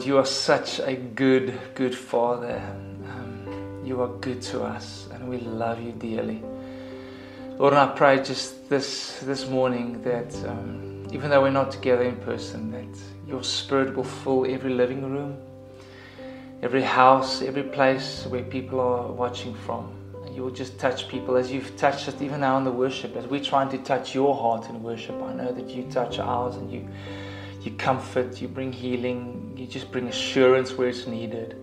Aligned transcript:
Lord. 0.00 0.08
You 0.08 0.16
are 0.16 0.26
such 0.26 0.80
a 0.80 0.94
good, 0.94 1.58
good 1.74 1.94
Father. 1.94 2.56
Um, 3.04 3.82
you 3.84 4.00
are 4.00 4.08
good 4.08 4.40
to 4.42 4.62
us, 4.62 5.06
and 5.12 5.28
we 5.28 5.38
love 5.40 5.82
you 5.82 5.92
dearly. 5.92 6.42
Lord, 7.58 7.74
and 7.74 7.90
I 7.90 7.94
pray 7.94 8.22
just 8.22 8.70
this 8.70 9.20
this 9.20 9.46
morning 9.46 10.00
that 10.02 10.34
um, 10.46 11.06
even 11.12 11.28
though 11.28 11.42
we're 11.42 11.50
not 11.50 11.70
together 11.70 12.04
in 12.04 12.16
person, 12.16 12.70
that 12.70 13.28
your 13.28 13.44
Spirit 13.44 13.94
will 13.94 14.04
fill 14.04 14.46
every 14.46 14.72
living 14.72 15.02
room, 15.02 15.36
every 16.62 16.82
house, 16.82 17.42
every 17.42 17.64
place 17.64 18.24
where 18.26 18.42
people 18.42 18.80
are 18.80 19.12
watching 19.12 19.54
from. 19.54 19.94
You 20.32 20.44
will 20.44 20.54
just 20.54 20.78
touch 20.78 21.08
people 21.08 21.36
as 21.36 21.52
you've 21.52 21.76
touched 21.76 22.08
us 22.08 22.22
even 22.22 22.40
now 22.40 22.56
in 22.56 22.64
the 22.64 22.72
worship, 22.72 23.16
as 23.16 23.26
we're 23.26 23.44
trying 23.44 23.68
to 23.68 23.78
touch 23.78 24.14
your 24.14 24.34
heart 24.34 24.70
in 24.70 24.82
worship. 24.82 25.20
I 25.20 25.34
know 25.34 25.52
that 25.52 25.68
you 25.68 25.82
touch 25.90 26.18
ours 26.18 26.56
and 26.56 26.72
you 26.72 26.88
you 27.62 27.72
comfort, 27.76 28.40
you 28.40 28.48
bring 28.48 28.72
healing, 28.72 29.52
you 29.56 29.66
just 29.66 29.90
bring 29.92 30.08
assurance 30.08 30.76
where 30.76 30.88
it's 30.88 31.06
needed. 31.06 31.54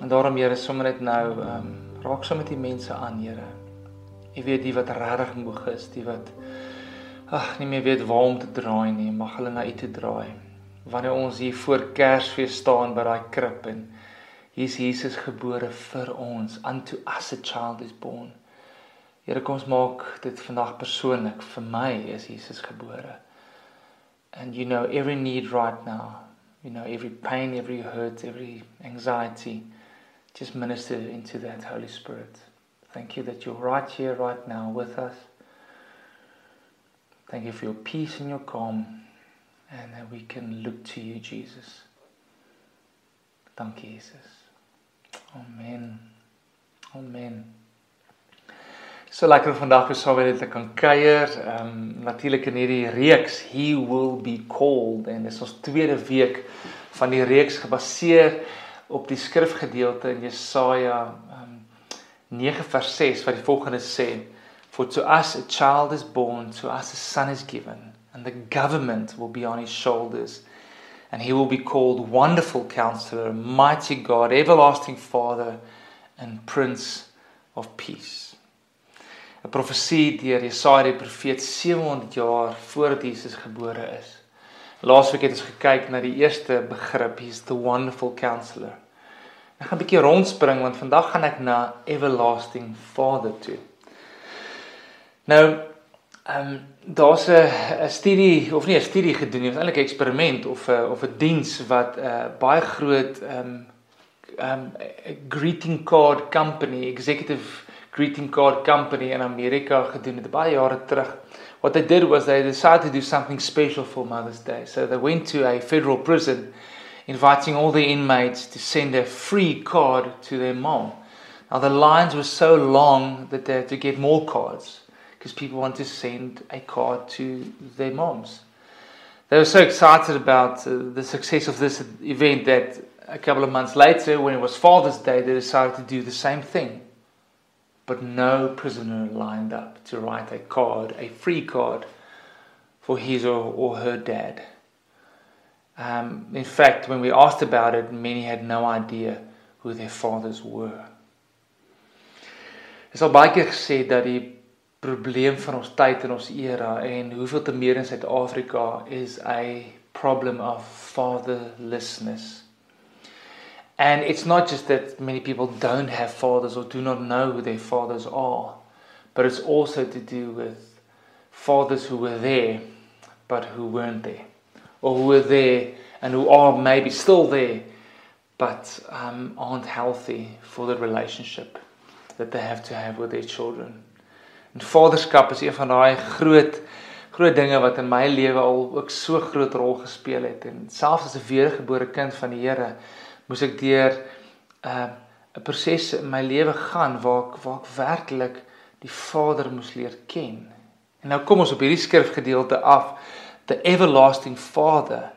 En 0.00 0.08
daarom 0.08 0.36
Here, 0.36 0.56
sommer 0.56 0.84
net 0.84 1.00
nou, 1.00 1.40
ehm 1.40 1.56
um, 1.56 1.78
raak 2.02 2.24
sommer 2.24 2.44
met 2.44 2.52
die 2.52 2.60
mense 2.60 2.94
aan, 2.94 3.20
Here. 3.22 3.46
Jy 4.34 4.42
weet 4.44 4.62
die 4.62 4.74
wat 4.74 4.90
regtig 4.90 5.34
moeg 5.38 5.66
is, 5.74 5.88
die 5.94 6.04
wat 6.06 6.30
ag 7.32 7.58
nie 7.58 7.66
meer 7.66 7.82
weet 7.82 8.02
waar 8.06 8.28
om 8.28 8.38
te 8.38 8.50
draai 8.52 8.92
nie, 8.92 9.10
mag 9.10 9.36
hulle 9.36 9.50
na 9.50 9.64
U 9.66 9.72
toe 9.72 9.90
draai. 9.90 10.34
Wanneer 10.90 11.14
ons 11.14 11.38
hier 11.38 11.54
voor 11.54 11.88
Kersfees 11.94 12.56
staan 12.58 12.94
by 12.94 13.04
daai 13.06 13.28
krib 13.30 13.66
en 13.70 13.84
hier's 14.54 14.78
Jesus 14.78 15.16
gebore 15.16 15.70
vir 15.70 16.14
ons, 16.14 16.58
unto 16.64 16.98
us 17.06 17.32
a 17.32 17.38
child 17.42 17.82
is 17.82 17.92
born. 17.92 18.32
Here 19.26 19.40
kom 19.40 19.60
ons 19.60 19.68
maak 19.70 20.02
dit 20.22 20.40
vandag 20.46 20.76
persoonlik. 20.82 21.42
Vir 21.54 21.62
my 21.62 21.92
is 22.16 22.26
Jesus 22.26 22.60
gebore 22.60 23.20
and 24.34 24.54
you 24.54 24.64
know 24.64 24.84
every 24.84 25.16
need 25.16 25.50
right 25.50 25.84
now. 25.84 26.20
You 26.62 26.70
know 26.70 26.84
every 26.84 27.10
pain, 27.10 27.54
every 27.54 27.80
hurt, 27.80 28.24
every 28.24 28.62
anxiety. 28.84 29.64
Just 30.34 30.54
minister 30.54 30.94
into 30.94 31.38
that 31.40 31.64
Holy 31.64 31.88
Spirit. 31.88 32.36
Thank 32.92 33.16
you 33.16 33.22
that 33.24 33.44
you're 33.44 33.54
right 33.54 33.88
here, 33.88 34.14
right 34.14 34.46
now 34.46 34.70
with 34.70 34.98
us. 34.98 35.14
Thank 37.30 37.46
you 37.46 37.52
for 37.52 37.64
your 37.64 37.74
peace 37.74 38.20
and 38.20 38.28
your 38.28 38.38
calm, 38.40 39.02
and 39.70 39.92
that 39.94 40.10
we 40.10 40.20
can 40.20 40.62
look 40.62 40.84
to 40.84 41.00
you, 41.00 41.18
Jesus. 41.18 41.82
Thank 43.56 43.82
you, 43.82 43.90
Jesus. 43.92 44.42
Amen. 45.34 45.98
Amen. 46.94 47.61
So 49.12 49.26
lekker 49.28 49.52
vandag 49.52 49.90
weer 49.90 49.96
saam 50.00 50.16
met 50.16 50.30
julle 50.30 50.46
kan 50.48 50.70
kuier. 50.74 51.28
Ehm 51.28 51.66
um, 51.66 51.80
natuurlik 52.06 52.46
in 52.48 52.54
hierdie 52.56 52.88
reeks 52.94 53.42
He 53.50 53.74
will 53.76 54.14
be 54.24 54.38
called 54.48 55.10
en 55.12 55.26
dis 55.28 55.40
ons 55.44 55.52
tweede 55.60 55.98
week 56.08 56.38
van 56.96 57.12
die 57.12 57.20
reeks 57.28 57.58
gebaseer 57.60 58.38
op 58.88 59.10
die 59.12 59.18
skrifgedeelte 59.20 60.14
in 60.14 60.24
Jesaja 60.24 61.02
ehm 61.28 61.42
um, 61.42 61.60
9 62.40 62.64
vers 62.64 62.96
6 62.96 63.26
wat 63.28 63.36
die 63.36 63.44
volgende 63.44 63.82
sê: 63.84 64.08
For 64.70 64.88
to 64.88 65.04
us 65.04 65.36
a 65.36 65.44
child 65.44 65.92
is 65.92 66.08
born, 66.12 66.48
to 66.62 66.72
us 66.72 66.96
a 66.96 66.96
son 66.96 67.28
is 67.28 67.44
given, 67.44 67.92
and 68.14 68.24
the 68.24 68.34
government 68.48 69.18
will 69.18 69.28
be 69.28 69.44
on 69.44 69.58
his 69.58 69.70
shoulders. 69.70 70.40
And 71.10 71.20
he 71.20 71.34
will 71.34 71.48
be 71.48 71.62
called 71.62 72.08
Wonderful 72.08 72.64
Counselor, 72.64 73.34
Mighty 73.34 73.96
God, 73.96 74.32
Everlasting 74.32 74.96
Father, 74.96 75.58
and 76.16 76.46
Prince 76.46 77.12
of 77.54 77.76
Peace. 77.76 78.31
'n 79.42 79.50
profesie 79.50 80.18
deur 80.18 80.42
Jesaja 80.42 80.82
die 80.82 80.94
profeet 80.94 81.42
700 81.42 82.14
jaar 82.14 82.54
voordat 82.54 83.02
Jesus 83.02 83.34
gebore 83.34 83.98
is. 83.98 84.18
Laasweek 84.80 85.22
het 85.22 85.34
ons 85.36 85.46
gekyk 85.46 85.88
na 85.90 86.00
die 86.00 86.14
eerste 86.14 86.60
begrip, 86.68 87.18
he's 87.18 87.42
the 87.46 87.54
wonderful 87.54 88.14
counselor. 88.14 88.74
Ek 89.58 89.66
gaan 89.66 89.78
'n 89.78 89.82
bietjie 89.82 90.00
rondspring 90.02 90.60
want 90.60 90.76
vandag 90.76 91.10
gaan 91.10 91.24
ek 91.24 91.40
na 91.40 91.74
everlasting 91.86 92.74
father 92.94 93.32
toe. 93.38 93.58
Nou, 95.24 95.58
ehm 96.26 96.46
um, 96.46 96.60
daar's 96.84 97.28
'n 97.28 97.50
'n 97.82 97.90
studie 97.90 98.54
of 98.56 98.66
nie 98.66 98.76
'n 98.76 98.80
studie 98.80 99.14
gedoen 99.14 99.42
nie, 99.42 99.50
was 99.50 99.58
eintlik 99.58 99.76
'n 99.76 99.86
eksperiment 99.86 100.46
of 100.46 100.68
'n 100.68 100.90
of 100.90 101.02
'n 101.02 101.14
diens 101.18 101.66
wat 101.66 101.96
'n 101.96 102.04
uh, 102.04 102.24
baie 102.38 102.60
groot 102.60 103.22
ehm 103.22 103.38
um, 103.38 103.66
ehm 104.38 104.50
um, 104.50 104.72
greeting 105.28 105.84
card 105.84 106.30
company 106.30 106.86
executive 106.86 107.70
greeting 107.92 108.30
card 108.30 108.64
company 108.64 109.12
in 109.12 109.20
Amerika 109.20 109.82
gedoen 109.82 110.16
het 110.16 110.30
baie 110.30 110.50
jare 110.50 110.84
terug. 110.86 111.18
What 111.60 111.74
they 111.74 111.86
did 111.86 112.08
was 112.08 112.24
they 112.24 112.42
decided 112.42 112.86
to 112.86 112.90
do 112.90 113.02
something 113.02 113.38
special 113.40 113.84
for 113.84 114.06
Mother's 114.06 114.40
Day. 114.40 114.64
So 114.64 114.86
they 114.86 114.96
went 114.96 115.26
to 115.28 115.46
a 115.46 115.60
federal 115.60 115.98
prison 115.98 116.54
inviting 117.06 117.54
all 117.54 117.70
the 117.70 117.84
inmates 117.84 118.46
to 118.46 118.58
send 118.58 118.94
a 118.94 119.04
free 119.04 119.62
card 119.62 120.10
to 120.22 120.38
their 120.38 120.54
mom. 120.54 120.92
Now 121.50 121.58
the 121.58 121.68
lines 121.68 122.14
were 122.14 122.24
so 122.24 122.54
long 122.54 123.28
that 123.30 123.44
they 123.44 123.54
had 123.56 123.68
to 123.68 123.76
get 123.76 123.98
more 123.98 124.24
cards 124.24 124.80
because 125.18 125.34
people 125.34 125.60
want 125.60 125.76
to 125.76 125.84
send 125.84 126.42
a 126.50 126.60
card 126.60 127.08
to 127.10 127.44
their 127.76 127.92
moms. 127.92 128.40
They 129.28 129.36
were 129.36 129.44
so 129.44 129.60
excited 129.60 130.16
about 130.16 130.66
uh, 130.66 130.78
the 130.94 131.02
success 131.02 131.46
of 131.46 131.58
this 131.58 131.84
event 132.02 132.46
that 132.46 132.82
a 133.06 133.18
couple 133.18 133.44
of 133.44 133.50
months 133.50 133.76
later, 133.76 134.18
when 134.18 134.34
it 134.34 134.40
was 134.40 134.56
Father's 134.56 134.98
Day, 134.98 135.20
they 135.20 135.34
decided 135.34 135.76
to 135.76 135.82
do 135.82 136.02
the 136.02 136.10
same 136.10 136.40
thing 136.40 136.80
but 137.92 138.02
no 138.02 138.48
prisoner 138.48 139.06
lined 139.12 139.52
up 139.52 139.84
to 139.84 140.00
write 140.00 140.32
a 140.32 140.38
card, 140.38 140.94
a 140.98 141.08
free 141.08 141.44
card, 141.44 141.84
for 142.80 142.96
his 142.96 143.22
or, 143.26 143.52
or 143.52 143.76
her 143.76 143.98
dad. 143.98 144.42
Um, 145.76 146.28
in 146.32 146.44
fact, 146.44 146.88
when 146.88 147.02
we 147.02 147.12
asked 147.12 147.42
about 147.42 147.74
it, 147.74 147.92
many 147.92 148.22
had 148.22 148.48
no 148.48 148.64
idea 148.64 149.20
who 149.58 149.74
their 149.74 149.90
fathers 149.90 150.42
were. 150.42 150.86
Dit 152.92 152.94
is 153.00 153.02
al 153.02 153.12
baie 153.12 153.34
keer 153.34 153.50
gesê 153.50 153.82
dat 153.88 154.08
die 154.08 154.22
probleem 154.80 155.36
van 155.44 155.60
ons 155.60 155.74
tyd 155.76 156.06
en 156.06 156.16
ons 156.16 156.30
era 156.32 156.78
en 156.84 157.12
hoeveel 157.12 157.44
te 157.44 157.52
meer 157.52 157.76
in 157.76 157.84
Suid-Afrika 157.88 158.86
is 158.88 159.18
a 159.20 159.66
problem 159.92 160.40
of 160.40 160.64
fatherlessness. 160.64 162.41
And 163.78 164.02
it's 164.02 164.26
not 164.26 164.48
just 164.48 164.68
that 164.68 165.00
many 165.00 165.20
people 165.20 165.46
don't 165.46 165.88
have 165.88 166.12
fathers 166.12 166.56
or 166.56 166.64
do 166.64 166.80
not 166.80 167.02
know 167.02 167.32
who 167.32 167.42
their 167.42 167.58
fathers 167.58 168.06
are, 168.06 168.54
but 169.14 169.26
it's 169.26 169.40
also 169.40 169.84
to 169.84 169.98
do 169.98 170.30
with 170.30 170.80
fathers 171.30 171.86
who 171.86 171.96
were 171.96 172.18
there 172.18 172.60
but 173.28 173.44
who 173.44 173.66
weren't 173.66 174.02
there, 174.02 174.24
or 174.82 174.96
who 174.96 175.06
were 175.06 175.20
there 175.20 175.72
and 176.02 176.12
who 176.12 176.28
are 176.28 176.58
maybe 176.58 176.90
still 176.90 177.26
there 177.26 177.62
but 178.36 178.80
um, 178.88 179.32
aren't 179.38 179.64
healthy 179.64 180.28
for 180.42 180.66
the 180.66 180.76
relationship 180.76 181.58
that 182.18 182.30
they 182.30 182.40
have 182.40 182.62
to 182.64 182.74
have 182.74 182.98
with 182.98 183.10
their 183.10 183.22
children. 183.22 183.82
En 184.54 184.60
vaderskap 184.60 185.30
is 185.30 185.40
een 185.40 185.54
van 185.54 185.68
daai 185.68 185.96
groot 185.96 186.60
groot 187.10 187.34
dinge 187.36 187.60
wat 187.60 187.78
in 187.78 187.88
my 187.88 188.06
lewe 188.08 188.40
al 188.40 188.70
ook 188.76 188.90
so 188.90 189.20
groot 189.20 189.54
rol 189.54 189.74
gespeel 189.74 190.22
het 190.22 190.44
en 190.44 190.66
selfs 190.68 191.04
as 191.04 191.14
'n 191.14 191.26
wedergebore 191.28 191.86
kind 191.86 192.14
van 192.14 192.30
die 192.30 192.48
Here 192.48 192.74
moes 193.26 193.42
ek 193.42 193.58
deur 193.60 193.92
'n 193.92 194.68
uh, 194.68 194.90
'n 195.36 195.42
proses 195.42 195.92
in 195.92 196.10
my 196.10 196.22
lewe 196.22 196.52
gaan 196.52 197.00
waar 197.00 197.22
ek 197.28 197.36
waar 197.44 197.60
ek 197.62 197.68
werklik 197.76 198.42
die 198.82 198.90
Vader 198.90 199.50
moes 199.50 199.74
leer 199.74 199.96
ken. 200.06 200.52
En 201.02 201.08
nou 201.08 201.20
kom 201.24 201.40
ons 201.40 201.52
op 201.52 201.60
hierdie 201.60 201.80
skrifgedeelte 201.80 202.60
af, 202.60 202.98
the 203.46 203.60
everlasting 203.62 204.36
Father, 204.38 205.10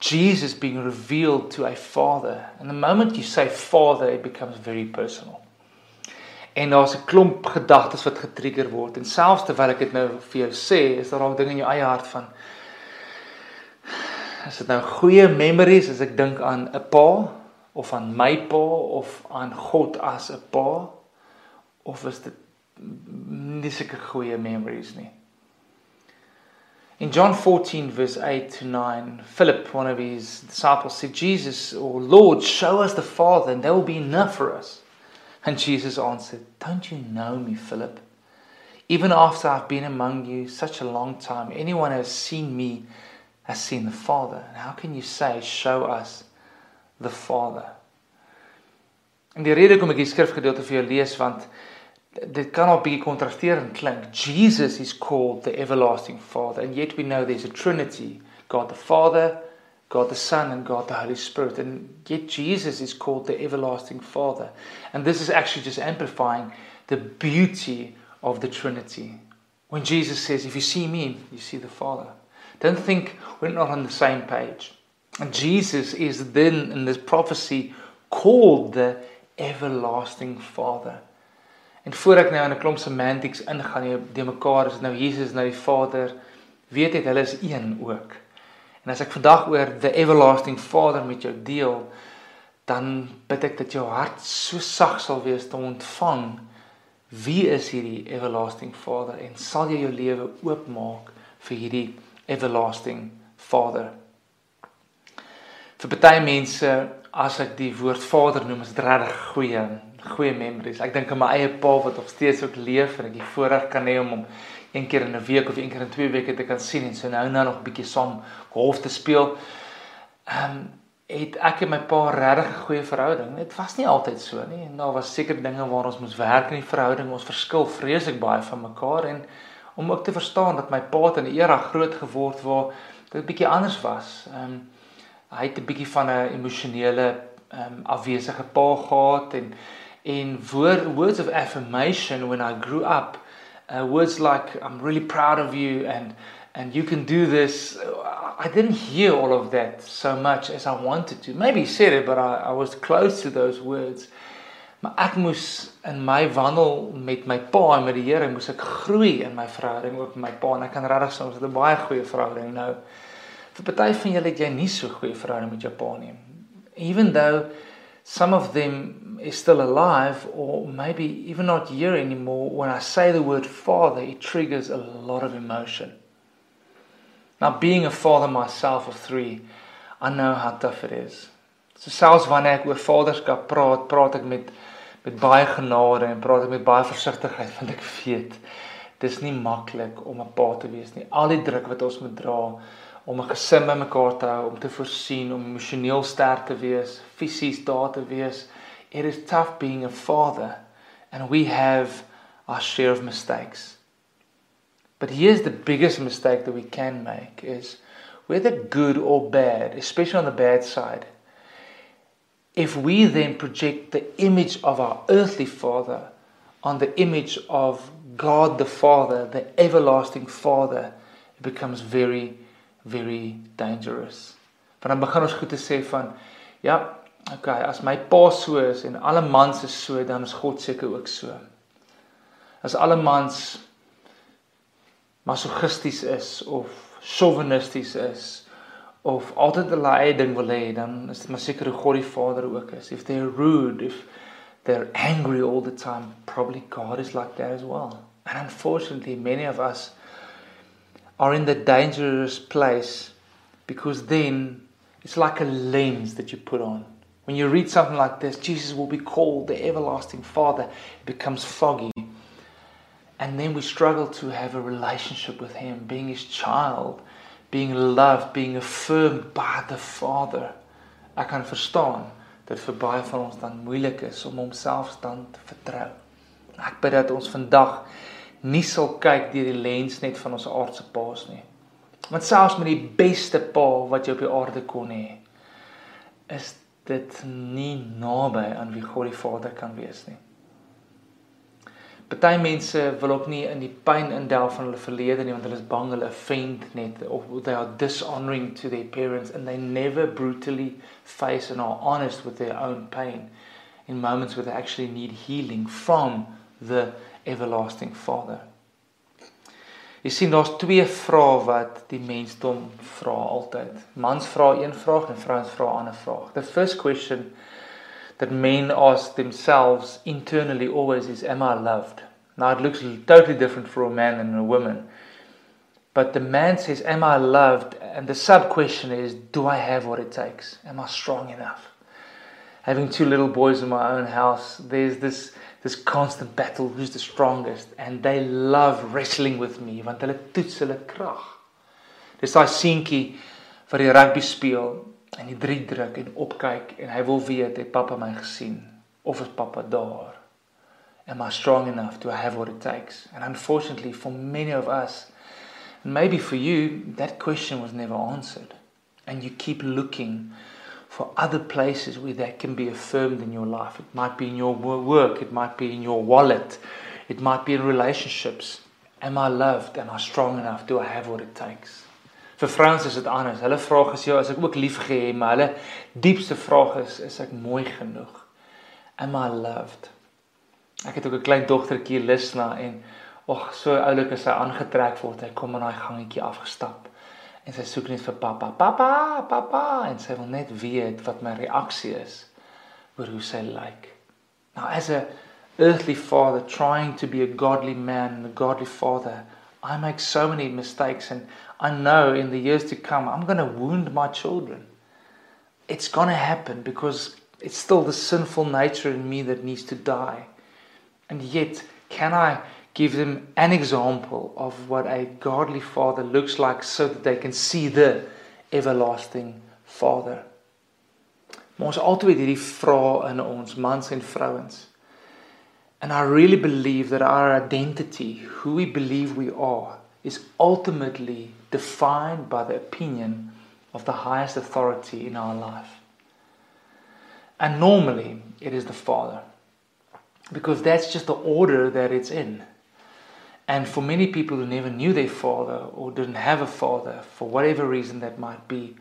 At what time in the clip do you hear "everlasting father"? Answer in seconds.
55.56-56.62, 63.42-64.50, 79.36-81.00, 89.92-91.04, 98.06-99.18, 219.58-220.92, 259.66-260.62, 307.30-308.40, 418.52-420.24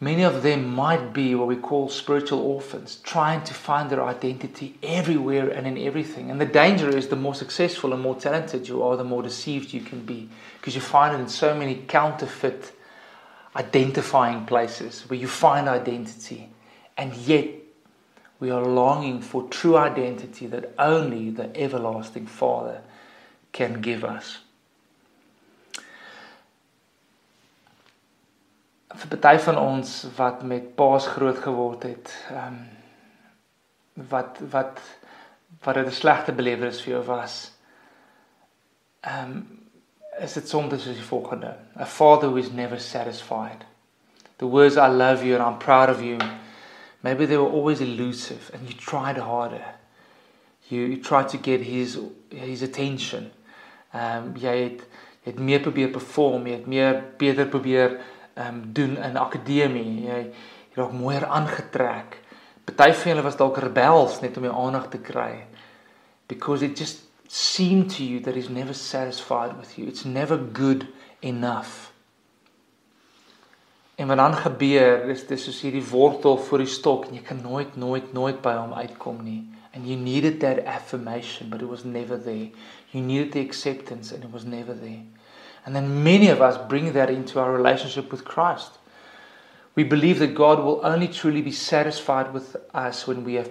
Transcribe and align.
Many 0.00 0.22
of 0.22 0.42
them 0.42 0.74
might 0.74 1.12
be 1.12 1.34
what 1.34 1.46
we 1.46 1.56
call 1.56 1.88
spiritual 1.88 2.40
orphans, 2.40 2.96
trying 2.96 3.42
to 3.44 3.54
find 3.54 3.88
their 3.88 4.02
identity 4.02 4.76
everywhere 4.82 5.48
and 5.48 5.66
in 5.66 5.78
everything. 5.78 6.30
And 6.30 6.40
the 6.40 6.46
danger 6.46 6.94
is 6.94 7.08
the 7.08 7.16
more 7.16 7.34
successful 7.34 7.92
and 7.92 8.02
more 8.02 8.16
talented 8.16 8.68
you 8.68 8.82
are, 8.82 8.96
the 8.96 9.04
more 9.04 9.22
deceived 9.22 9.72
you 9.72 9.80
can 9.80 10.04
be. 10.04 10.28
Because 10.58 10.74
you 10.74 10.80
find 10.80 11.14
it 11.14 11.20
in 11.20 11.28
so 11.28 11.56
many 11.56 11.76
counterfeit 11.88 12.72
identifying 13.56 14.44
places 14.44 15.08
where 15.08 15.18
you 15.18 15.28
find 15.28 15.68
identity. 15.68 16.48
And 16.98 17.14
yet, 17.14 17.48
we 18.40 18.50
are 18.50 18.62
longing 18.62 19.22
for 19.22 19.48
true 19.48 19.76
identity 19.76 20.48
that 20.48 20.74
only 20.76 21.30
the 21.30 21.56
everlasting 21.56 22.26
Father 22.26 22.82
can 23.54 23.78
give 23.80 24.02
us. 24.04 24.44
vir 28.94 29.18
party 29.18 29.38
van 29.42 29.58
ons 29.58 29.90
wat 30.16 30.42
met 30.46 30.74
paas 30.78 31.06
groot 31.16 31.38
geword 31.42 31.82
het, 31.88 32.14
ehm 32.30 32.46
um, 32.46 32.62
wat 34.10 34.38
wat 34.50 34.80
wat 35.62 35.74
dit 35.74 35.86
'n 35.86 36.00
slegte 36.00 36.32
belewenis 36.32 36.82
vir 36.82 36.92
jou 36.92 37.04
was. 37.04 37.52
Ehm 39.00 39.30
um, 39.30 39.60
is 40.18 40.32
dit 40.32 40.48
soms 40.48 40.82
soos 40.82 40.96
die 40.96 41.10
volgende: 41.10 41.56
A 41.76 41.86
father 41.86 42.28
who 42.28 42.36
is 42.36 42.50
never 42.50 42.80
satisfied. 42.80 43.64
The 44.36 44.46
words 44.46 44.76
I 44.76 44.88
love 44.88 45.24
you 45.24 45.38
and 45.38 45.46
I'm 45.46 45.58
proud 45.58 45.88
of 45.88 46.00
you. 46.00 46.18
Maybe 47.00 47.26
they 47.26 47.36
were 47.36 47.52
always 47.52 47.80
elusive 47.80 48.50
and 48.52 48.68
you 48.68 48.74
tried 48.76 49.18
harder. 49.18 49.64
You 50.68 50.80
you 50.80 51.00
tried 51.00 51.28
to 51.28 51.38
get 51.38 51.60
his 51.60 51.98
his 52.30 52.62
attention. 52.62 53.30
Ehm 53.94 54.28
um, 54.28 54.34
jy 54.36 54.56
het 54.64 54.82
jy 55.24 55.32
het 55.32 55.40
meer 55.40 55.60
probeer 55.64 55.88
perform, 55.88 56.46
jy 56.46 56.58
het 56.58 56.66
meer 56.68 56.98
beter 57.18 57.46
probeer 57.46 57.96
ehm 58.34 58.48
um, 58.48 58.60
doen 58.76 58.96
in 58.98 59.16
akademie. 59.16 60.02
Jy 60.08 60.20
jy 60.74 60.82
raak 60.82 60.92
mooier 60.92 61.26
aangetrek. 61.30 62.18
Party 62.64 62.92
van 62.92 63.12
julle 63.12 63.22
was 63.22 63.36
dalk 63.38 63.58
rebels 63.62 64.20
net 64.20 64.36
om 64.36 64.48
jou 64.48 64.54
aandag 64.66 64.88
te 64.90 64.98
kry. 64.98 65.46
Because 66.26 66.64
it 66.64 66.76
just 66.76 67.04
seemed 67.28 67.90
to 67.96 68.04
you 68.04 68.20
that 68.20 68.34
he's 68.34 68.48
never 68.48 68.74
satisfied 68.74 69.56
with 69.56 69.78
you. 69.78 69.86
It's 69.86 70.04
never 70.04 70.36
good 70.36 70.86
enough. 71.20 71.92
En 73.94 74.06
wat 74.06 74.16
dan 74.16 74.34
gebeur 74.34 75.08
is 75.08 75.26
dis 75.26 75.44
soos 75.44 75.60
hierdie 75.62 75.84
wortel 75.86 76.38
voor 76.38 76.64
die 76.64 76.70
stok 76.70 77.06
en 77.06 77.14
jy 77.14 77.22
kan 77.22 77.42
nooit 77.42 77.76
nooit 77.78 78.12
nooit 78.12 78.40
by 78.42 78.56
hom 78.58 78.74
uitkom 78.74 79.22
nie. 79.22 79.42
And 79.74 79.86
you 79.86 79.96
needed 79.98 80.40
that 80.40 80.64
affirmation 80.66 81.50
but 81.50 81.62
it 81.62 81.68
was 81.68 81.84
never 81.84 82.18
there. 82.18 82.50
You 82.94 83.02
needed 83.02 83.32
the 83.32 83.40
acceptance 83.40 84.12
and 84.12 84.22
it 84.22 84.32
was 84.32 84.44
never 84.44 84.72
there. 84.72 85.02
And 85.66 85.74
then 85.74 86.04
many 86.04 86.28
of 86.28 86.40
us 86.40 86.56
bring 86.68 86.92
that 86.92 87.10
into 87.10 87.40
our 87.40 87.52
relationship 87.52 88.12
with 88.12 88.24
Christ. 88.24 88.70
We 89.74 89.82
believe 89.82 90.20
that 90.20 90.34
God 90.34 90.62
will 90.62 90.80
only 90.84 91.08
truly 91.08 91.42
be 91.42 91.50
satisfied 91.50 92.32
with 92.32 92.54
us 92.72 93.06
when 93.06 93.24
we 93.24 93.34
have 93.34 93.50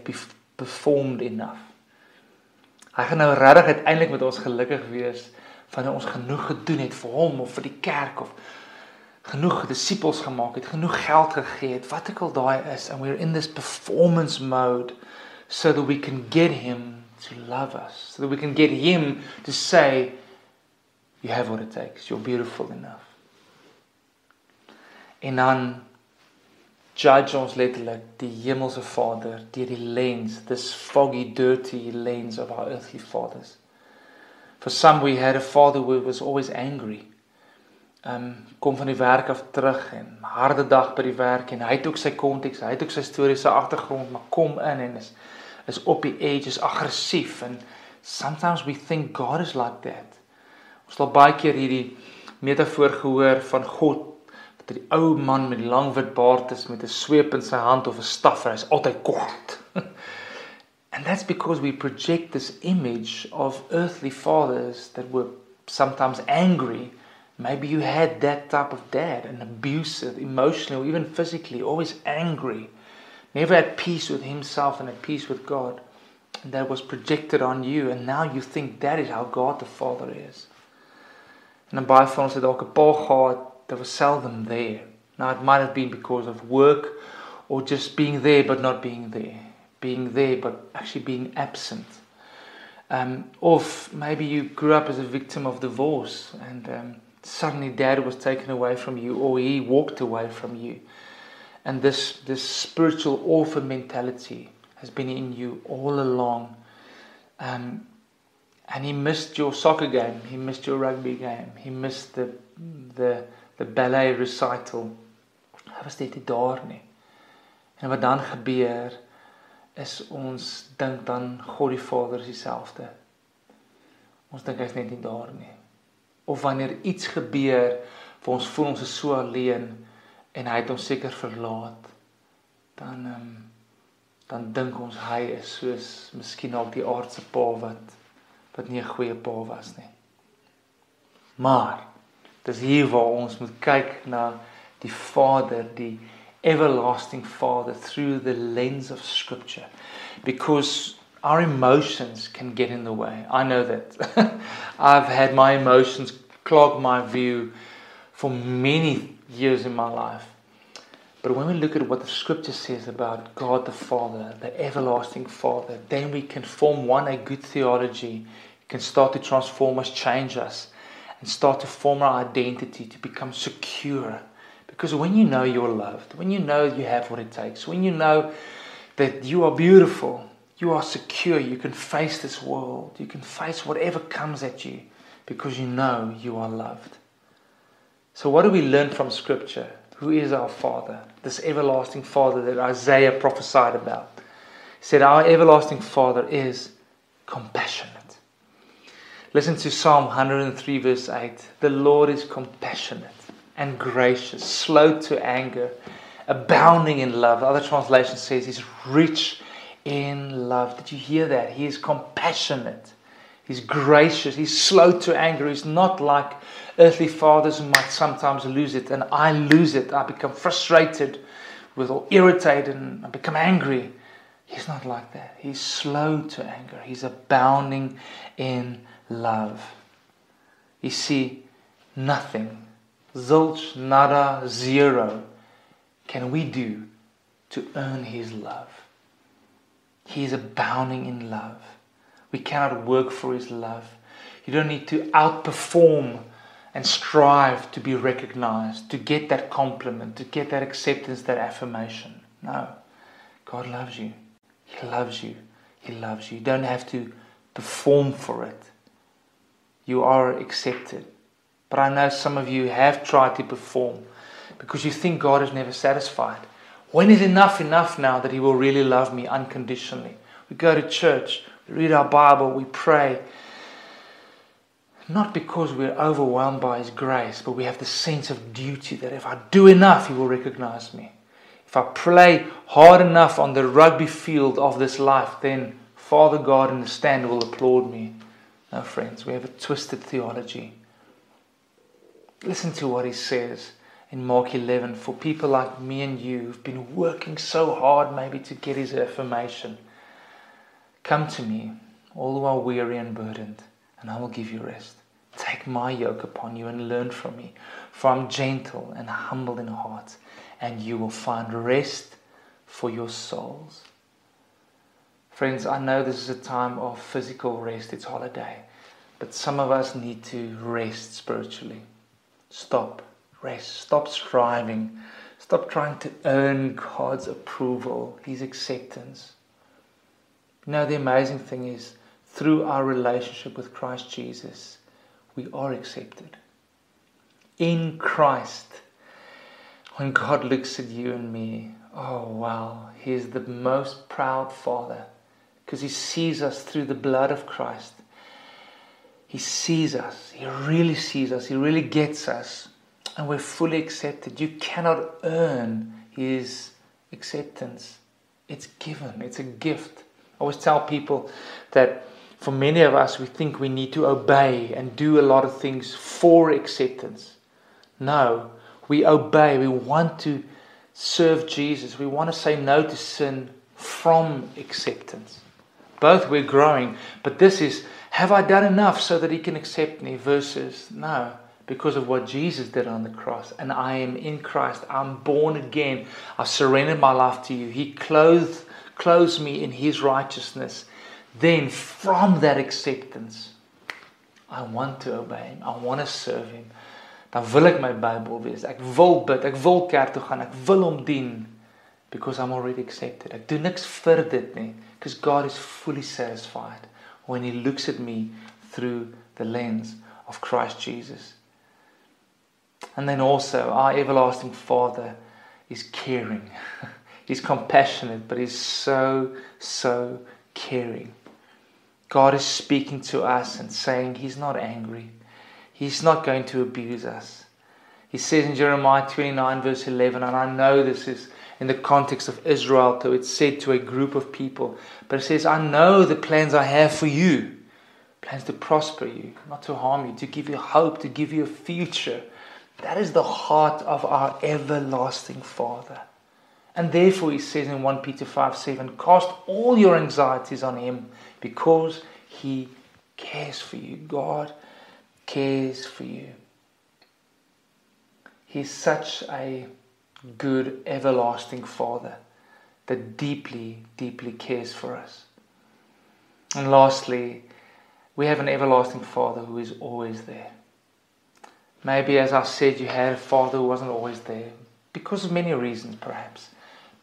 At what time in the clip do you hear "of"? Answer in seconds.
7.41-7.55, 8.21-8.33, 32.37-32.51, 57.87-57.97, 63.31-63.63, 68.73-68.91, 86.27-86.49, 93.41-93.89, 95.47-95.59, 126.29-126.43, 148.91-149.03, 262.37-262.47, 278.29-278.53, 284.59-284.79, 316.79-317.01, 319.59-319.71, 347.31-347.45, 362.81-362.93, 365.45-365.61, 381.95-382.09, 410.27-410.41, 432.27-432.45, 434.13-434.31, 443.83-444.05, 475.25-475.31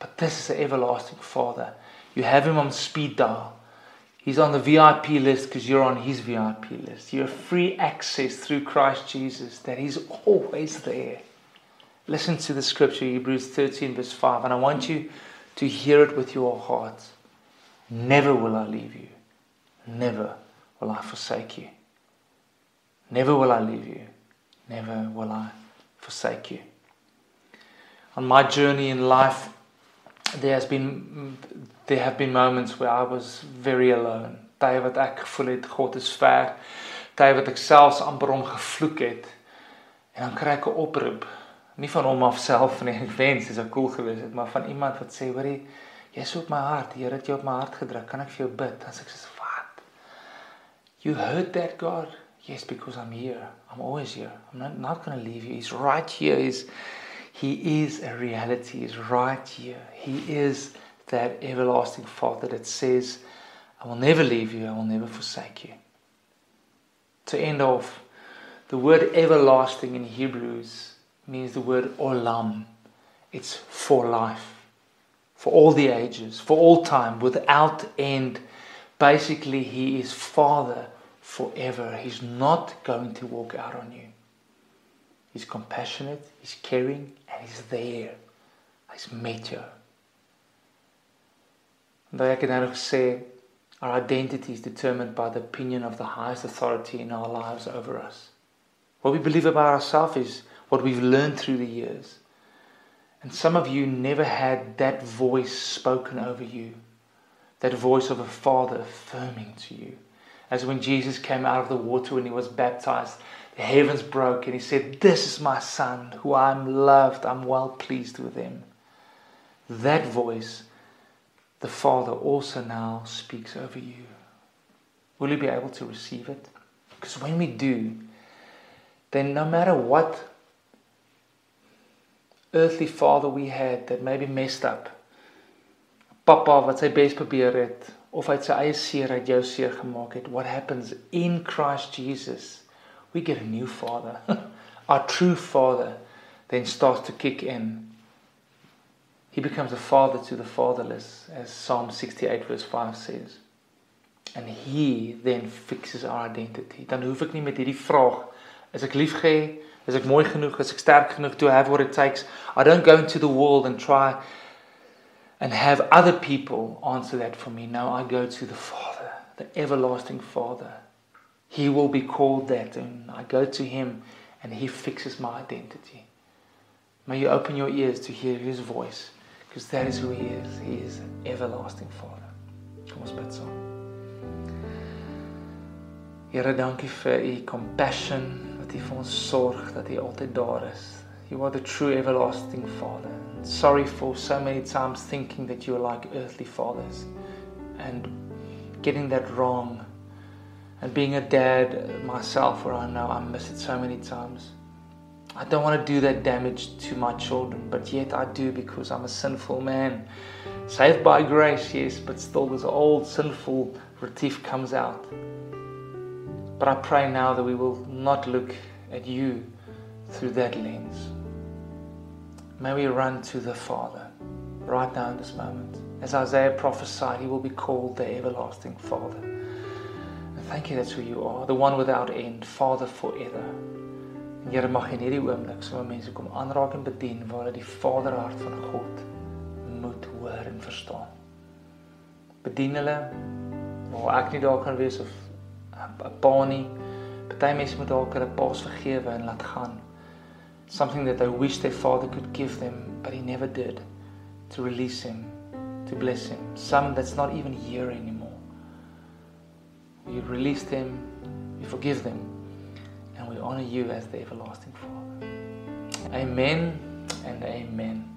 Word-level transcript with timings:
But 0.01 0.19
this 0.19 0.41
is 0.41 0.47
the 0.49 0.61
everlasting 0.61 1.19
Father. 1.19 1.75
You 2.17 2.25
have 2.25 2.47
him 2.47 2.59
on 2.59 2.73
speed 2.73 3.15
dial. 3.15 3.57
He's 4.17 4.39
on 4.39 4.53
the 4.53 4.59
VIP 4.59 5.11
list 5.11 5.49
because 5.49 5.69
you're 5.69 5.83
on 5.83 6.03
his 6.03 6.21
VIP 6.21 6.71
list. 6.73 7.13
You 7.13 7.21
have 7.21 7.33
free 7.33 7.77
access 7.77 8.37
through 8.37 8.65
Christ 8.65 9.09
Jesus, 9.09 9.59
that 9.61 9.79
he's 9.79 9.99
always 10.25 10.81
there. 10.83 11.21
Listen 12.07 12.37
to 12.39 12.53
the 12.53 12.63
scripture, 12.63 13.05
Hebrews 13.05 13.49
13, 13.49 13.95
verse 13.95 14.13
5, 14.13 14.45
and 14.45 14.53
I 14.53 14.57
want 14.57 14.89
you 14.89 15.11
to 15.57 15.69
hear 15.69 16.03
it 16.03 16.17
with 16.17 16.35
your 16.35 16.59
heart. 16.59 17.03
Never 17.89 18.35
will 18.35 18.57
I 18.57 18.67
leave 18.67 18.95
you. 18.95 19.09
Never 19.87 20.35
will 20.81 20.91
I 20.91 21.01
forsake 21.03 21.57
you. 21.57 21.69
Never 23.11 23.35
will 23.37 23.53
I 23.53 23.61
leave 23.61 23.87
you. 23.87 24.03
Never 24.69 25.11
will 25.15 25.33
I 25.33 25.51
forsake 25.99 26.51
you. 26.51 26.61
On 28.17 28.27
my 28.27 28.43
journey 28.43 28.91
in 28.91 29.09
life, 29.09 29.49
there 30.41 30.55
has 30.55 30.67
been 30.67 31.37
there 31.87 32.03
have 32.03 32.17
been 32.17 32.33
moments 32.33 32.79
where 32.79 32.91
I 32.91 33.03
was 33.03 33.43
very 33.61 33.91
alone. 33.91 34.39
Tye 34.61 34.81
wat 34.81 34.97
ek 35.01 35.25
gevoel 35.25 35.55
het 35.55 35.67
God 35.67 35.97
is 35.97 36.09
ver. 36.21 36.55
Tye 37.17 37.35
wat 37.35 37.49
ek 37.49 37.59
selfs 37.59 38.03
amper 38.05 38.33
hom 38.33 38.45
gevloek 38.45 39.01
het. 39.01 39.29
En 40.15 40.29
dan 40.29 40.35
kry 40.37 40.57
ek 40.59 40.67
'n 40.67 40.81
oproep, 40.85 41.27
nie 41.77 41.91
van 41.91 42.05
hom 42.05 42.23
af 42.23 42.39
self 42.39 42.83
nie, 42.83 42.95
ek 43.07 43.17
wens 43.17 43.47
dit 43.47 43.57
sou 43.57 43.69
cool 43.69 43.89
gewees 43.89 44.21
het, 44.21 44.35
maar 44.35 44.51
van 44.53 44.69
iemand 44.69 44.99
wat 44.99 45.15
sê, 45.15 45.33
"Hoerie, 45.33 45.67
jy's 46.13 46.37
op 46.37 46.49
my 46.49 46.59
hart. 46.59 46.95
Die 46.95 47.05
Here 47.05 47.17
het 47.17 47.27
jou 47.27 47.39
op 47.39 47.45
my 47.45 47.53
hart 47.53 47.75
gedruk. 47.75 48.07
Kan 48.07 48.21
ek 48.21 48.29
vir 48.29 48.47
jou 48.47 48.51
bid?" 48.57 48.81
Dan 48.81 48.93
sê 48.93 49.01
ek, 49.01 49.39
"Wat? 49.39 49.85
You 51.01 51.15
heard 51.17 51.53
that, 51.53 51.79
God?" 51.79 52.09
Yes, 52.45 52.65
because 52.65 52.97
I'm 52.97 53.13
here. 53.13 53.49
I'm 53.71 53.81
always 53.81 54.15
here. 54.15 54.33
I'm 54.53 54.59
not, 54.59 54.79
not 54.79 55.05
going 55.05 55.19
to 55.19 55.25
leave 55.25 55.45
you. 55.45 55.55
He's 55.55 55.73
right 55.73 56.09
here. 56.11 56.37
He's 56.37 56.65
he 57.41 57.85
is 57.85 58.03
a 58.03 58.15
reality, 58.19 58.81
He's 58.81 58.99
right 58.99 59.49
here. 59.49 59.81
He 59.95 60.31
is 60.31 60.75
that 61.07 61.39
everlasting 61.41 62.05
Father 62.05 62.47
that 62.49 62.67
says, 62.67 63.21
I 63.83 63.89
will 63.89 63.97
never 63.97 64.23
leave 64.23 64.53
you, 64.53 64.67
I 64.67 64.73
will 64.73 64.85
never 64.85 65.07
forsake 65.07 65.65
you. 65.65 65.73
To 67.25 67.39
end 67.39 67.63
off, 67.63 68.03
the 68.69 68.77
word 68.77 69.15
everlasting 69.15 69.95
in 69.95 70.05
Hebrews 70.05 70.97
means 71.27 71.53
the 71.53 71.63
word 71.63 71.97
olam. 71.97 72.67
It's 73.33 73.57
for 73.57 74.07
life, 74.07 74.57
for 75.35 75.51
all 75.51 75.73
the 75.73 75.89
ages, 75.89 76.41
for 76.41 76.59
all 76.59 76.85
time, 76.85 77.21
without 77.21 77.87
end. 77.97 78.39
Basically, 78.99 79.63
He 79.63 79.99
is 79.99 80.13
Father 80.13 80.89
forever. 81.23 81.97
He's 81.97 82.21
not 82.21 82.85
going 82.85 83.15
to 83.15 83.27
walk 83.27 83.55
out 83.55 83.77
on 83.77 83.93
you. 83.93 84.10
He's 85.33 85.45
compassionate, 85.45 86.25
He's 86.41 86.57
caring, 86.63 87.13
and 87.29 87.47
He's 87.47 87.63
there. 87.63 88.15
He's 88.93 89.09
ek 92.33 92.41
het 92.43 92.51
nou 92.51 92.67
gesê 92.73 93.23
our 93.81 93.93
identity 93.97 94.53
is 94.53 94.61
determined 94.61 95.15
by 95.15 95.29
the 95.31 95.41
opinion 95.41 95.85
of 95.85 95.97
the 95.97 96.05
highest 96.19 96.45
authority 96.45 97.01
in 97.01 97.13
our 97.13 97.29
lives 97.29 97.67
over 97.67 97.99
us. 97.99 98.31
What 99.01 99.13
we 99.13 99.19
believe 99.19 99.47
about 99.47 99.73
ourselves 99.73 100.17
is 100.17 100.43
what 100.69 100.83
we've 100.83 101.03
learned 101.03 101.39
through 101.39 101.57
the 101.57 101.67
years. 101.67 102.19
And 103.23 103.33
some 103.33 103.57
of 103.57 103.69
you 103.69 103.87
never 103.87 104.25
had 104.25 104.77
that 104.79 105.03
voice 105.03 105.57
spoken 105.57 106.19
over 106.19 106.45
you, 106.45 106.75
that 107.61 107.75
voice 107.75 108.11
of 108.11 108.19
a 108.19 108.25
father 108.25 108.81
affirming 108.81 109.55
to 109.69 109.75
you. 109.75 109.97
As 110.51 110.67
when 110.67 110.81
Jesus 110.81 111.19
came 111.19 111.47
out 111.47 111.63
of 111.63 111.69
the 111.69 111.77
water 111.77 112.17
when 112.17 112.25
he 112.25 112.31
was 112.31 112.49
baptized, 112.49 113.19
the 113.57 113.63
heavens 113.63 114.03
broke 114.03 114.47
and 114.47 114.55
he 114.55 114.61
said, 114.61 115.01
This 115.01 115.27
is 115.27 115.41
my 115.41 115.61
son, 115.61 116.13
who 116.23 116.35
I'm 116.35 116.85
loved, 116.85 117.25
I'm 117.25 117.45
well 117.45 117.69
pleased 117.69 118.19
with 118.19 118.35
him. 118.35 118.65
That 119.69 120.07
voice, 120.07 120.65
the 121.61 121.69
Father 121.69 122.13
also 122.13 122.65
now 122.65 123.03
speaks 123.05 123.57
over 123.57 123.79
you. 123.79 124.05
Will 125.19 125.31
you 125.31 125.37
be 125.37 125.47
able 125.47 125.69
to 125.71 125.85
receive 125.85 126.29
it? 126.29 126.49
Because 126.99 127.21
when 127.21 127.39
we 127.39 127.47
do, 127.47 127.97
then 129.11 129.35
no 129.35 129.45
matter 129.45 129.75
what 129.75 130.25
earthly 132.53 132.87
father 132.87 133.29
we 133.29 133.49
had 133.49 133.87
that 133.87 134.03
maybe 134.03 134.27
messed 134.27 134.65
up, 134.65 134.91
papa 136.27 136.61
wat 136.67 136.79
sy 136.79 136.89
bes 136.95 137.15
probeer 137.15 137.57
het 137.57 137.91
of 138.13 138.27
hy 138.27 138.41
sy 138.43 138.57
eie 138.57 138.75
seer 138.75 139.13
uit 139.15 139.29
jou 139.31 139.43
seer 139.47 139.77
gemaak 139.77 140.17
het, 140.19 140.31
what 140.31 140.47
happens 140.47 140.95
in 141.15 141.45
Christ 141.45 141.99
Jesus? 141.99 142.61
we 143.13 143.21
get 143.21 143.41
a 143.41 143.45
new 143.45 143.67
father. 143.67 144.21
Our 144.89 145.07
true 145.07 145.37
father 145.37 145.97
then 146.49 146.67
starts 146.67 147.07
to 147.07 147.13
kick 147.13 147.43
in. 147.43 147.91
He 149.31 149.41
becomes 149.41 149.73
a 149.73 149.77
father 149.77 150.23
to 150.27 150.37
the 150.37 150.45
fatherless, 150.45 151.29
as 151.33 151.51
Psalm 151.51 151.91
68, 151.91 152.47
verse 152.47 152.65
5 152.65 152.97
says. 152.97 153.39
And 154.35 154.49
he 154.49 155.17
then 155.23 155.49
fixes 155.49 156.05
our 156.05 156.29
identity. 156.29 156.85
Dan 156.85 157.03
hoef 157.03 157.23
ek 157.23 157.35
nie 157.35 157.43
met 157.43 157.59
hierdie 157.59 157.75
vraag, 157.75 158.27
is 158.75 158.87
ek 158.87 158.95
liefgehê? 158.99 159.59
Is 159.91 159.97
ek 159.99 160.07
mooi 160.07 160.23
genoeg? 160.27 160.59
Is 160.63 160.71
ek 160.75 160.83
sterk 160.83 161.15
genoeg 161.17 161.39
to 161.39 161.51
have 161.51 161.71
what 161.71 161.83
it 161.83 161.95
takes? 161.95 162.25
I 162.55 162.63
don't 162.67 162.87
go 162.87 162.99
into 162.99 163.19
the 163.19 163.31
world 163.31 163.67
and 163.67 163.79
try 163.79 164.21
and 165.41 165.53
have 165.53 165.81
other 165.91 166.13
people 166.13 166.81
answer 166.87 167.17
that 167.17 167.35
for 167.35 167.51
me. 167.51 167.67
No, 167.67 167.91
I 167.91 168.05
go 168.05 168.27
to 168.27 168.47
the 168.47 168.55
Father, 168.55 169.11
the 169.37 169.47
everlasting 169.59 170.21
Father, 170.21 170.75
he 171.51 171.69
will 171.69 171.89
be 171.89 172.03
called 172.03 172.47
that. 172.49 172.77
And 172.77 173.11
I 173.11 173.25
go 173.25 173.45
to 173.45 173.65
Him 173.65 174.03
and 174.43 174.55
He 174.55 174.69
fixes 174.69 175.21
my 175.21 175.41
identity. 175.41 176.05
May 177.07 177.19
you 177.19 177.29
open 177.29 177.57
your 177.57 177.69
ears 177.69 177.99
to 178.01 178.13
hear 178.13 178.39
His 178.39 178.61
voice 178.61 179.11
because 179.49 179.67
that 179.69 179.87
is 179.89 179.99
who 179.99 180.11
He 180.11 180.27
is. 180.27 180.59
He 180.61 180.75
is 180.77 180.99
an 180.99 181.11
everlasting 181.27 181.89
Father. 181.89 182.31
Kom 182.89 183.03
ons 183.03 183.11
bid 183.11 183.35
saam. 183.35 183.59
Here, 186.31 186.55
dankie 186.55 186.89
vir 187.03 187.43
compassion 187.47 188.25
wat 188.61 188.75
u 188.75 188.83
ons 188.95 189.11
sorg 189.29 189.73
dat 189.75 189.91
u 189.91 189.99
altyd 189.99 190.35
daar 190.35 190.69
is. 190.71 190.85
You 191.31 191.43
are 191.43 191.51
the 191.51 191.63
true 191.63 191.91
everlasting 191.97 192.67
Father. 192.79 193.20
Sorry 193.43 193.87
for 193.87 194.17
so 194.17 194.39
many 194.39 194.63
times 194.63 195.03
thinking 195.03 195.47
that 195.47 195.67
you 195.67 195.75
are 195.75 195.81
like 195.81 196.09
earthly 196.15 196.45
fathers 196.45 197.05
and 197.79 198.09
getting 198.83 199.09
that 199.09 199.31
wrong 199.31 199.85
and 200.83 200.93
being 200.93 201.15
a 201.15 201.21
dad 201.21 202.05
myself, 202.05 202.65
where 202.65 202.75
I 202.75 202.89
know 202.89 203.07
I 203.07 203.21
miss 203.21 203.51
it 203.51 203.59
so 203.59 203.79
many 203.79 203.99
times. 203.99 204.51
I 205.37 205.45
don't 205.45 205.63
want 205.63 205.79
to 205.79 205.93
do 205.93 206.01
that 206.01 206.23
damage 206.23 206.77
to 206.79 206.97
my 206.97 207.13
children, 207.15 207.69
but 207.71 207.93
yet 207.93 208.13
I 208.13 208.25
do 208.33 208.51
because 208.51 208.91
I'm 208.91 209.05
a 209.05 209.09
sinful 209.09 209.61
man. 209.61 210.09
Saved 210.67 211.05
by 211.05 211.23
grace, 211.23 211.73
yes, 211.73 211.99
but 211.99 212.19
still 212.19 212.47
this 212.47 212.65
old 212.65 213.07
sinful 213.07 213.75
Retief 214.01 214.43
comes 214.43 214.73
out. 214.73 215.07
But 216.59 216.69
I 216.69 216.75
pray 216.77 217.11
now 217.11 217.35
that 217.35 217.43
we 217.43 217.55
will 217.55 217.77
not 217.87 218.27
look 218.27 218.55
at 218.91 219.07
you 219.07 219.45
through 220.09 220.31
that 220.31 220.57
lens. 220.57 221.20
May 222.63 222.75
we 222.75 222.87
run 222.89 223.23
to 223.23 223.41
the 223.41 223.55
Father 223.55 224.07
right 224.67 224.95
now 224.95 225.09
in 225.13 225.17
this 225.17 225.33
moment. 225.33 225.79
As 226.03 226.13
Isaiah 226.13 226.51
prophesied, 226.51 227.19
he 227.19 227.27
will 227.27 227.41
be 227.41 227.49
called 227.49 227.97
the 227.97 228.07
everlasting 228.07 228.77
Father. 228.77 229.17
Thank 230.51 230.69
you, 230.69 230.77
that's 230.77 230.93
who 230.93 231.01
you 231.01 231.25
are, 231.27 231.47
the 231.47 231.55
one 231.55 231.79
without 231.79 232.11
end, 232.11 232.45
Father 232.45 232.85
forever. 232.85 233.43
En 234.45 234.51
Here 234.51 234.69
mag 234.69 234.93
in 234.93 235.01
hierdie 235.01 235.23
oomblik 235.25 235.65
so 235.65 235.81
mense 235.85 236.13
kom 236.13 236.29
aanraak 236.37 236.77
en 236.77 236.85
bedien 236.85 237.25
waar 237.31 237.47
hulle 237.47 237.57
die 237.57 237.65
Vaderhart 237.65 238.45
van 238.45 238.61
God 238.69 239.05
moet 239.81 240.13
hoor 240.13 240.53
en 240.53 240.61
verstaan. 240.61 241.09
Bedien 242.45 242.77
hulle 242.77 242.99
waar 243.95 244.19
ek 244.19 244.35
nie 244.35 244.45
daar 244.45 244.61
kan 244.65 244.77
wees 244.77 245.01
of 245.01 245.09
'n 245.81 246.19
pa 246.21 246.45
nie. 246.45 246.67
Party 247.29 247.57
mense 247.57 247.79
moet 247.81 247.89
dalk 247.89 248.13
hulle 248.13 248.35
paas 248.37 248.69
vergewe 248.69 249.17
en 249.17 249.25
laat 249.25 249.43
gaan. 249.43 249.81
Something 250.71 251.05
that 251.07 251.19
they 251.19 251.27
wish 251.27 251.59
their 251.59 251.73
father 251.73 252.07
could 252.07 252.33
give 252.33 252.61
them, 252.61 253.01
but 253.03 253.13
he 253.13 253.21
never 253.21 253.49
did. 253.49 253.81
To 254.51 254.63
release 254.63 255.03
him, 255.03 255.27
to 255.89 255.97
bless 255.97 256.27
him. 256.27 256.39
Some 256.55 256.95
that's 256.95 257.17
not 257.17 257.35
even 257.35 257.53
here 257.53 257.91
anymore. 257.91 258.33
We 260.07 260.21
release 260.21 260.63
them, 260.63 260.97
we 261.59 261.67
forgive 261.67 262.05
them, 262.05 262.21
and 263.17 263.29
we 263.29 263.37
honor 263.39 263.65
you 263.65 263.91
as 263.91 264.07
the 264.07 264.21
everlasting 264.21 264.73
Father. 264.73 266.15
Amen 266.15 266.79
and 267.27 267.43
amen. 267.43 268.09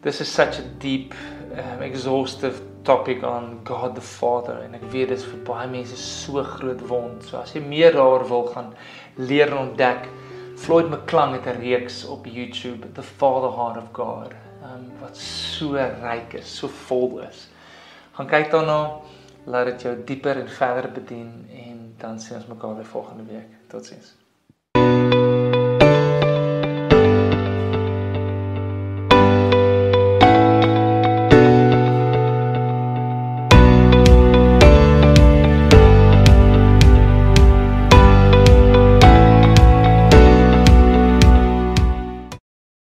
This 0.00 0.20
is 0.20 0.28
such 0.28 0.60
a 0.60 0.62
deep, 0.62 1.12
um, 1.56 1.82
exhaustive 1.82 2.62
topic 2.84 3.24
on 3.24 3.64
God 3.64 3.96
the 3.96 4.00
Father 4.00 4.60
en 4.62 4.76
ek 4.76 4.84
weet 4.92 5.08
dit 5.08 5.18
is 5.18 5.24
vir 5.26 5.40
baie 5.46 5.66
mense 5.72 5.96
so 5.98 6.44
groot 6.44 6.82
wond. 6.86 7.24
So 7.26 7.40
as 7.40 7.54
jy 7.56 7.64
meer 7.66 7.96
daaroor 7.96 8.28
wil 8.28 8.46
gaan 8.54 8.74
leer 9.18 9.50
en 9.50 9.70
ontdek, 9.70 10.06
Floyd 10.64 10.88
McClung 10.88 11.32
het 11.32 11.44
'n 11.44 11.60
reeks 11.60 12.04
op 12.04 12.26
YouTube, 12.26 12.92
The 12.92 13.02
Father 13.02 13.50
Heart 13.58 13.76
of 13.76 13.88
God, 13.92 14.32
um, 14.62 14.92
wat 15.00 15.16
so 15.16 15.72
ryk 16.00 16.32
is, 16.32 16.56
so 16.56 16.68
vol 16.68 17.18
is. 17.18 17.48
Gaan 18.12 18.26
kyk 18.26 18.50
daarna, 18.50 19.00
laat 19.44 19.64
dit 19.66 19.82
jou 19.82 20.04
dieper 20.04 20.36
en 20.36 20.48
verder 20.48 20.92
bedien 20.92 21.48
en 21.66 21.94
dan 21.98 22.20
sien 22.20 22.36
ons 22.36 22.46
mekaar 22.46 22.74
weer 22.76 22.84
volgende 22.84 23.24
week. 23.24 23.48
Totsiens. 23.66 24.23